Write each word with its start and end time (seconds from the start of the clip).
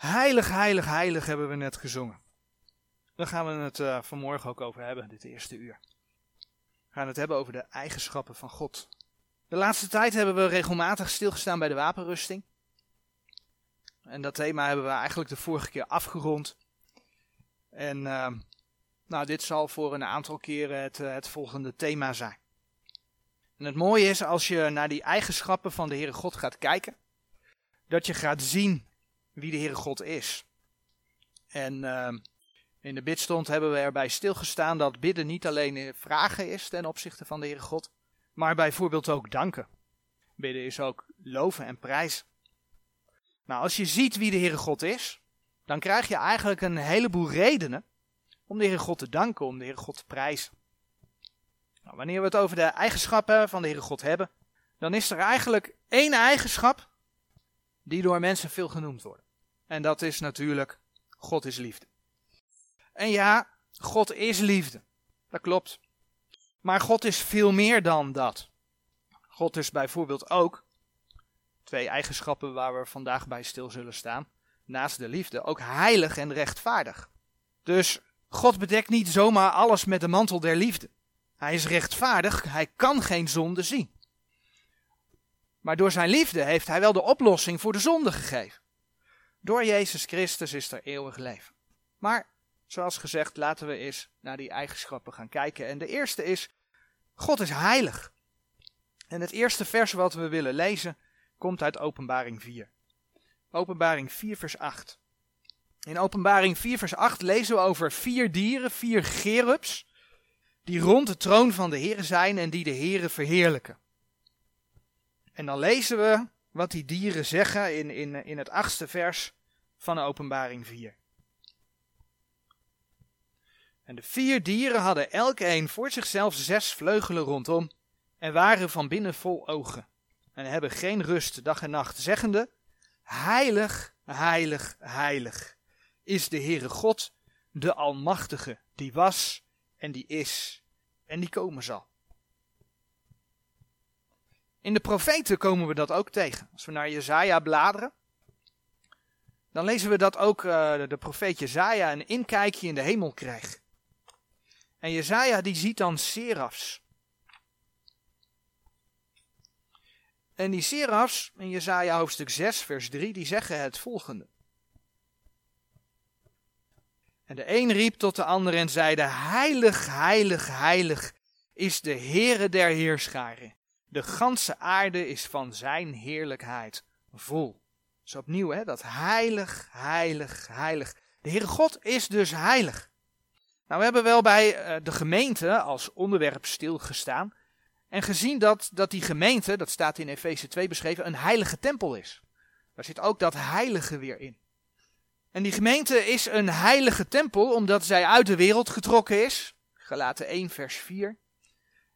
Heilig, 0.00 0.48
heilig, 0.48 0.84
heilig 0.84 1.26
hebben 1.26 1.48
we 1.48 1.56
net 1.56 1.76
gezongen. 1.76 2.20
Daar 3.14 3.26
gaan 3.26 3.46
we 3.46 3.52
het 3.52 3.78
uh, 3.78 4.02
vanmorgen 4.02 4.50
ook 4.50 4.60
over 4.60 4.82
hebben, 4.82 5.08
dit 5.08 5.24
eerste 5.24 5.56
uur. 5.56 5.78
We 6.38 6.46
gaan 6.88 7.06
het 7.06 7.16
hebben 7.16 7.36
over 7.36 7.52
de 7.52 7.58
eigenschappen 7.58 8.34
van 8.34 8.50
God. 8.50 8.88
De 9.48 9.56
laatste 9.56 9.88
tijd 9.88 10.12
hebben 10.12 10.34
we 10.34 10.46
regelmatig 10.46 11.10
stilgestaan 11.10 11.58
bij 11.58 11.68
de 11.68 11.74
wapenrusting. 11.74 12.42
En 14.02 14.22
dat 14.22 14.34
thema 14.34 14.66
hebben 14.66 14.84
we 14.84 14.90
eigenlijk 14.90 15.28
de 15.28 15.36
vorige 15.36 15.70
keer 15.70 15.86
afgerond. 15.86 16.56
En 17.70 17.98
uh, 17.98 18.28
nou, 19.06 19.26
dit 19.26 19.42
zal 19.42 19.68
voor 19.68 19.94
een 19.94 20.04
aantal 20.04 20.38
keren 20.38 20.82
het, 20.82 20.98
uh, 20.98 21.12
het 21.12 21.28
volgende 21.28 21.76
thema 21.76 22.12
zijn. 22.12 22.38
En 23.56 23.64
het 23.64 23.74
mooie 23.74 24.08
is 24.08 24.22
als 24.22 24.48
je 24.48 24.68
naar 24.68 24.88
die 24.88 25.02
eigenschappen 25.02 25.72
van 25.72 25.88
de 25.88 25.96
Heere 25.96 26.12
God 26.12 26.36
gaat 26.36 26.58
kijken, 26.58 26.96
dat 27.88 28.06
je 28.06 28.14
gaat 28.14 28.42
zien 28.42 28.88
wie 29.40 29.50
de 29.50 29.56
Heere 29.56 29.74
God 29.74 30.02
is. 30.02 30.44
En 31.48 31.82
uh, 31.82 32.08
in 32.80 32.94
de 32.94 33.02
bidstond 33.02 33.46
hebben 33.46 33.72
we 33.72 33.78
erbij 33.78 34.08
stilgestaan 34.08 34.78
dat 34.78 35.00
bidden 35.00 35.26
niet 35.26 35.46
alleen 35.46 35.94
vragen 35.94 36.50
is 36.50 36.68
ten 36.68 36.84
opzichte 36.84 37.24
van 37.24 37.40
de 37.40 37.46
Heere 37.46 37.60
God, 37.60 37.90
maar 38.32 38.54
bijvoorbeeld 38.54 39.08
ook 39.08 39.30
danken. 39.30 39.68
Bidden 40.36 40.64
is 40.64 40.80
ook 40.80 41.06
loven 41.22 41.66
en 41.66 41.78
prijzen. 41.78 42.26
Nou, 43.44 43.62
als 43.62 43.76
je 43.76 43.84
ziet 43.84 44.16
wie 44.16 44.30
de 44.30 44.38
Heere 44.38 44.56
God 44.56 44.82
is, 44.82 45.20
dan 45.64 45.80
krijg 45.80 46.08
je 46.08 46.16
eigenlijk 46.16 46.60
een 46.60 46.76
heleboel 46.76 47.30
redenen 47.30 47.84
om 48.46 48.58
de 48.58 48.64
Heere 48.64 48.78
God 48.78 48.98
te 48.98 49.08
danken, 49.08 49.46
om 49.46 49.58
de 49.58 49.64
Heere 49.64 49.80
God 49.80 49.96
te 49.96 50.04
prijzen. 50.04 50.52
Nou, 51.82 51.96
wanneer 51.96 52.18
we 52.18 52.24
het 52.24 52.36
over 52.36 52.56
de 52.56 52.62
eigenschappen 52.62 53.48
van 53.48 53.62
de 53.62 53.68
Heere 53.68 53.82
God 53.82 54.02
hebben, 54.02 54.30
dan 54.78 54.94
is 54.94 55.10
er 55.10 55.18
eigenlijk 55.18 55.74
één 55.88 56.12
eigenschap 56.12 56.88
die 57.82 58.02
door 58.02 58.20
mensen 58.20 58.50
veel 58.50 58.68
genoemd 58.68 59.02
wordt. 59.02 59.29
En 59.70 59.82
dat 59.82 60.02
is 60.02 60.20
natuurlijk, 60.20 60.78
God 61.10 61.44
is 61.44 61.56
liefde. 61.56 61.86
En 62.92 63.10
ja, 63.10 63.48
God 63.78 64.12
is 64.12 64.38
liefde. 64.38 64.82
Dat 65.28 65.40
klopt. 65.40 65.80
Maar 66.60 66.80
God 66.80 67.04
is 67.04 67.18
veel 67.18 67.52
meer 67.52 67.82
dan 67.82 68.12
dat. 68.12 68.48
God 69.28 69.56
is 69.56 69.70
bijvoorbeeld 69.70 70.30
ook, 70.30 70.64
twee 71.64 71.88
eigenschappen 71.88 72.52
waar 72.52 72.78
we 72.78 72.86
vandaag 72.86 73.26
bij 73.26 73.42
stil 73.42 73.70
zullen 73.70 73.94
staan, 73.94 74.28
naast 74.64 74.98
de 74.98 75.08
liefde, 75.08 75.42
ook 75.42 75.60
heilig 75.60 76.16
en 76.16 76.32
rechtvaardig. 76.32 77.10
Dus 77.62 78.00
God 78.28 78.58
bedekt 78.58 78.88
niet 78.88 79.08
zomaar 79.08 79.50
alles 79.50 79.84
met 79.84 80.00
de 80.00 80.08
mantel 80.08 80.40
der 80.40 80.56
liefde. 80.56 80.90
Hij 81.36 81.54
is 81.54 81.66
rechtvaardig, 81.66 82.42
hij 82.42 82.66
kan 82.66 83.02
geen 83.02 83.28
zonde 83.28 83.62
zien. 83.62 83.90
Maar 85.60 85.76
door 85.76 85.90
zijn 85.90 86.10
liefde 86.10 86.44
heeft 86.44 86.66
hij 86.66 86.80
wel 86.80 86.92
de 86.92 87.02
oplossing 87.02 87.60
voor 87.60 87.72
de 87.72 87.78
zonde 87.78 88.12
gegeven. 88.12 88.68
Door 89.40 89.64
Jezus 89.64 90.04
Christus 90.04 90.52
is 90.52 90.72
er 90.72 90.82
eeuwig 90.82 91.16
leven. 91.16 91.54
Maar, 91.98 92.26
zoals 92.66 92.96
gezegd, 92.96 93.36
laten 93.36 93.66
we 93.66 93.76
eens 93.76 94.08
naar 94.20 94.36
die 94.36 94.50
eigenschappen 94.50 95.12
gaan 95.12 95.28
kijken. 95.28 95.66
En 95.66 95.78
de 95.78 95.86
eerste 95.86 96.24
is, 96.24 96.48
God 97.14 97.40
is 97.40 97.50
heilig. 97.50 98.12
En 99.08 99.20
het 99.20 99.30
eerste 99.30 99.64
vers 99.64 99.92
wat 99.92 100.14
we 100.14 100.28
willen 100.28 100.54
lezen, 100.54 100.96
komt 101.38 101.62
uit 101.62 101.78
Openbaring 101.78 102.42
4. 102.42 102.70
Openbaring 103.50 104.12
4 104.12 104.36
vers 104.36 104.58
8. 104.58 104.98
In 105.80 105.98
Openbaring 105.98 106.58
4 106.58 106.78
vers 106.78 106.94
8 106.94 107.22
lezen 107.22 107.54
we 107.54 107.60
over 107.60 107.92
vier 107.92 108.32
dieren, 108.32 108.70
vier 108.70 109.04
gerubs, 109.04 109.86
die 110.64 110.80
rond 110.80 111.06
de 111.06 111.16
troon 111.16 111.52
van 111.52 111.70
de 111.70 111.78
Heer 111.78 112.04
zijn 112.04 112.38
en 112.38 112.50
die 112.50 112.64
de 112.64 112.74
Heere 112.74 113.08
verheerlijken. 113.08 113.78
En 115.32 115.46
dan 115.46 115.58
lezen 115.58 115.96
we 115.96 116.28
wat 116.50 116.70
die 116.70 116.84
dieren 116.84 117.26
zeggen 117.26 117.78
in, 117.78 117.90
in, 117.90 118.24
in 118.24 118.38
het 118.38 118.50
achtste 118.50 118.88
vers 118.88 119.32
van 119.76 119.98
Openbaring 119.98 120.66
4. 120.66 120.96
En 123.84 123.94
de 123.96 124.02
vier 124.02 124.42
dieren 124.42 124.80
hadden 124.80 125.12
elk 125.12 125.40
een 125.40 125.68
voor 125.68 125.90
zichzelf 125.90 126.34
zes 126.34 126.72
vleugelen 126.72 127.22
rondom 127.22 127.70
en 128.18 128.32
waren 128.32 128.70
van 128.70 128.88
binnen 128.88 129.14
vol 129.14 129.48
ogen 129.48 129.88
en 130.32 130.44
hebben 130.44 130.70
geen 130.70 131.02
rust 131.02 131.44
dag 131.44 131.62
en 131.62 131.70
nacht, 131.70 131.98
zeggende, 131.98 132.50
Heilig, 133.10 133.94
heilig, 134.04 134.76
heilig 134.78 135.56
is 136.02 136.28
de 136.28 136.42
Heere 136.42 136.68
God, 136.68 137.12
de 137.50 137.74
Almachtige, 137.74 138.58
die 138.74 138.92
was 138.92 139.44
en 139.76 139.92
die 139.92 140.06
is 140.06 140.62
en 141.06 141.20
die 141.20 141.28
komen 141.28 141.62
zal. 141.62 141.89
In 144.60 144.74
de 144.74 144.80
profeten 144.80 145.38
komen 145.38 145.66
we 145.66 145.74
dat 145.74 145.90
ook 145.90 146.10
tegen. 146.10 146.48
Als 146.52 146.64
we 146.64 146.72
naar 146.72 146.90
Jezaja 146.90 147.40
bladeren, 147.40 147.92
dan 149.52 149.64
lezen 149.64 149.90
we 149.90 149.98
dat 149.98 150.16
ook 150.16 150.42
uh, 150.42 150.88
de 150.88 150.96
profeet 150.98 151.38
Jezaja 151.38 151.92
een 151.92 152.06
inkijkje 152.06 152.66
in 152.66 152.74
de 152.74 152.80
hemel 152.80 153.12
krijgt. 153.12 153.62
En 154.78 154.92
Jezaja 154.92 155.40
die 155.40 155.54
ziet 155.54 155.76
dan 155.76 155.98
serafs. 155.98 156.82
En 160.34 160.50
die 160.50 160.62
serafs 160.62 161.32
in 161.36 161.48
Jezaja 161.48 161.98
hoofdstuk 161.98 162.30
6 162.30 162.60
vers 162.62 162.88
3 162.88 163.12
die 163.12 163.26
zeggen 163.26 163.60
het 163.60 163.78
volgende. 163.78 164.28
En 167.24 167.36
de 167.36 167.44
een 167.46 167.72
riep 167.72 167.94
tot 167.94 168.16
de 168.16 168.24
ander 168.24 168.54
en 168.54 168.68
zeide, 168.68 169.02
heilig, 169.02 169.86
heilig, 169.86 170.46
heilig 170.46 171.14
is 171.54 171.80
de 171.80 171.98
Heere 171.98 172.48
der 172.48 172.68
Heerscharen. 172.68 173.54
De 173.90 174.02
ganse 174.02 174.58
aarde 174.58 175.08
is 175.08 175.26
van 175.26 175.54
zijn 175.54 175.92
heerlijkheid 175.92 176.84
vol. 177.12 177.60
Dus 178.02 178.14
opnieuw, 178.14 178.50
hè, 178.50 178.64
dat 178.64 178.82
heilig, 178.82 179.68
heilig, 179.70 180.46
heilig. 180.46 180.94
De 181.20 181.30
Heere 181.30 181.46
God 181.46 181.84
is 181.84 182.08
dus 182.08 182.30
heilig. 182.30 182.90
Nou, 183.66 183.78
we 183.78 183.84
hebben 183.84 184.02
wel 184.02 184.22
bij 184.22 184.76
uh, 184.76 184.76
de 184.82 184.92
gemeente 184.92 185.60
als 185.60 185.92
onderwerp 185.92 186.46
stilgestaan. 186.46 187.34
En 187.88 188.02
gezien 188.02 188.38
dat, 188.38 188.70
dat 188.72 188.90
die 188.90 189.02
gemeente, 189.02 189.56
dat 189.56 189.70
staat 189.70 189.98
in 189.98 190.08
Efeze 190.08 190.48
2 190.48 190.68
beschreven, 190.68 191.06
een 191.06 191.16
heilige 191.16 191.58
tempel 191.58 191.94
is. 191.94 192.20
Daar 192.74 192.84
zit 192.84 193.00
ook 193.00 193.18
dat 193.18 193.34
heilige 193.34 193.98
weer 193.98 194.20
in. 194.20 194.38
En 195.30 195.42
die 195.42 195.52
gemeente 195.52 196.06
is 196.06 196.26
een 196.26 196.48
heilige 196.48 197.08
tempel 197.08 197.54
omdat 197.54 197.84
zij 197.84 198.06
uit 198.06 198.26
de 198.26 198.36
wereld 198.36 198.70
getrokken 198.70 199.24
is. 199.24 199.54
Gelaten 199.74 200.26
1 200.26 200.50
vers 200.50 200.76
4. 200.76 201.18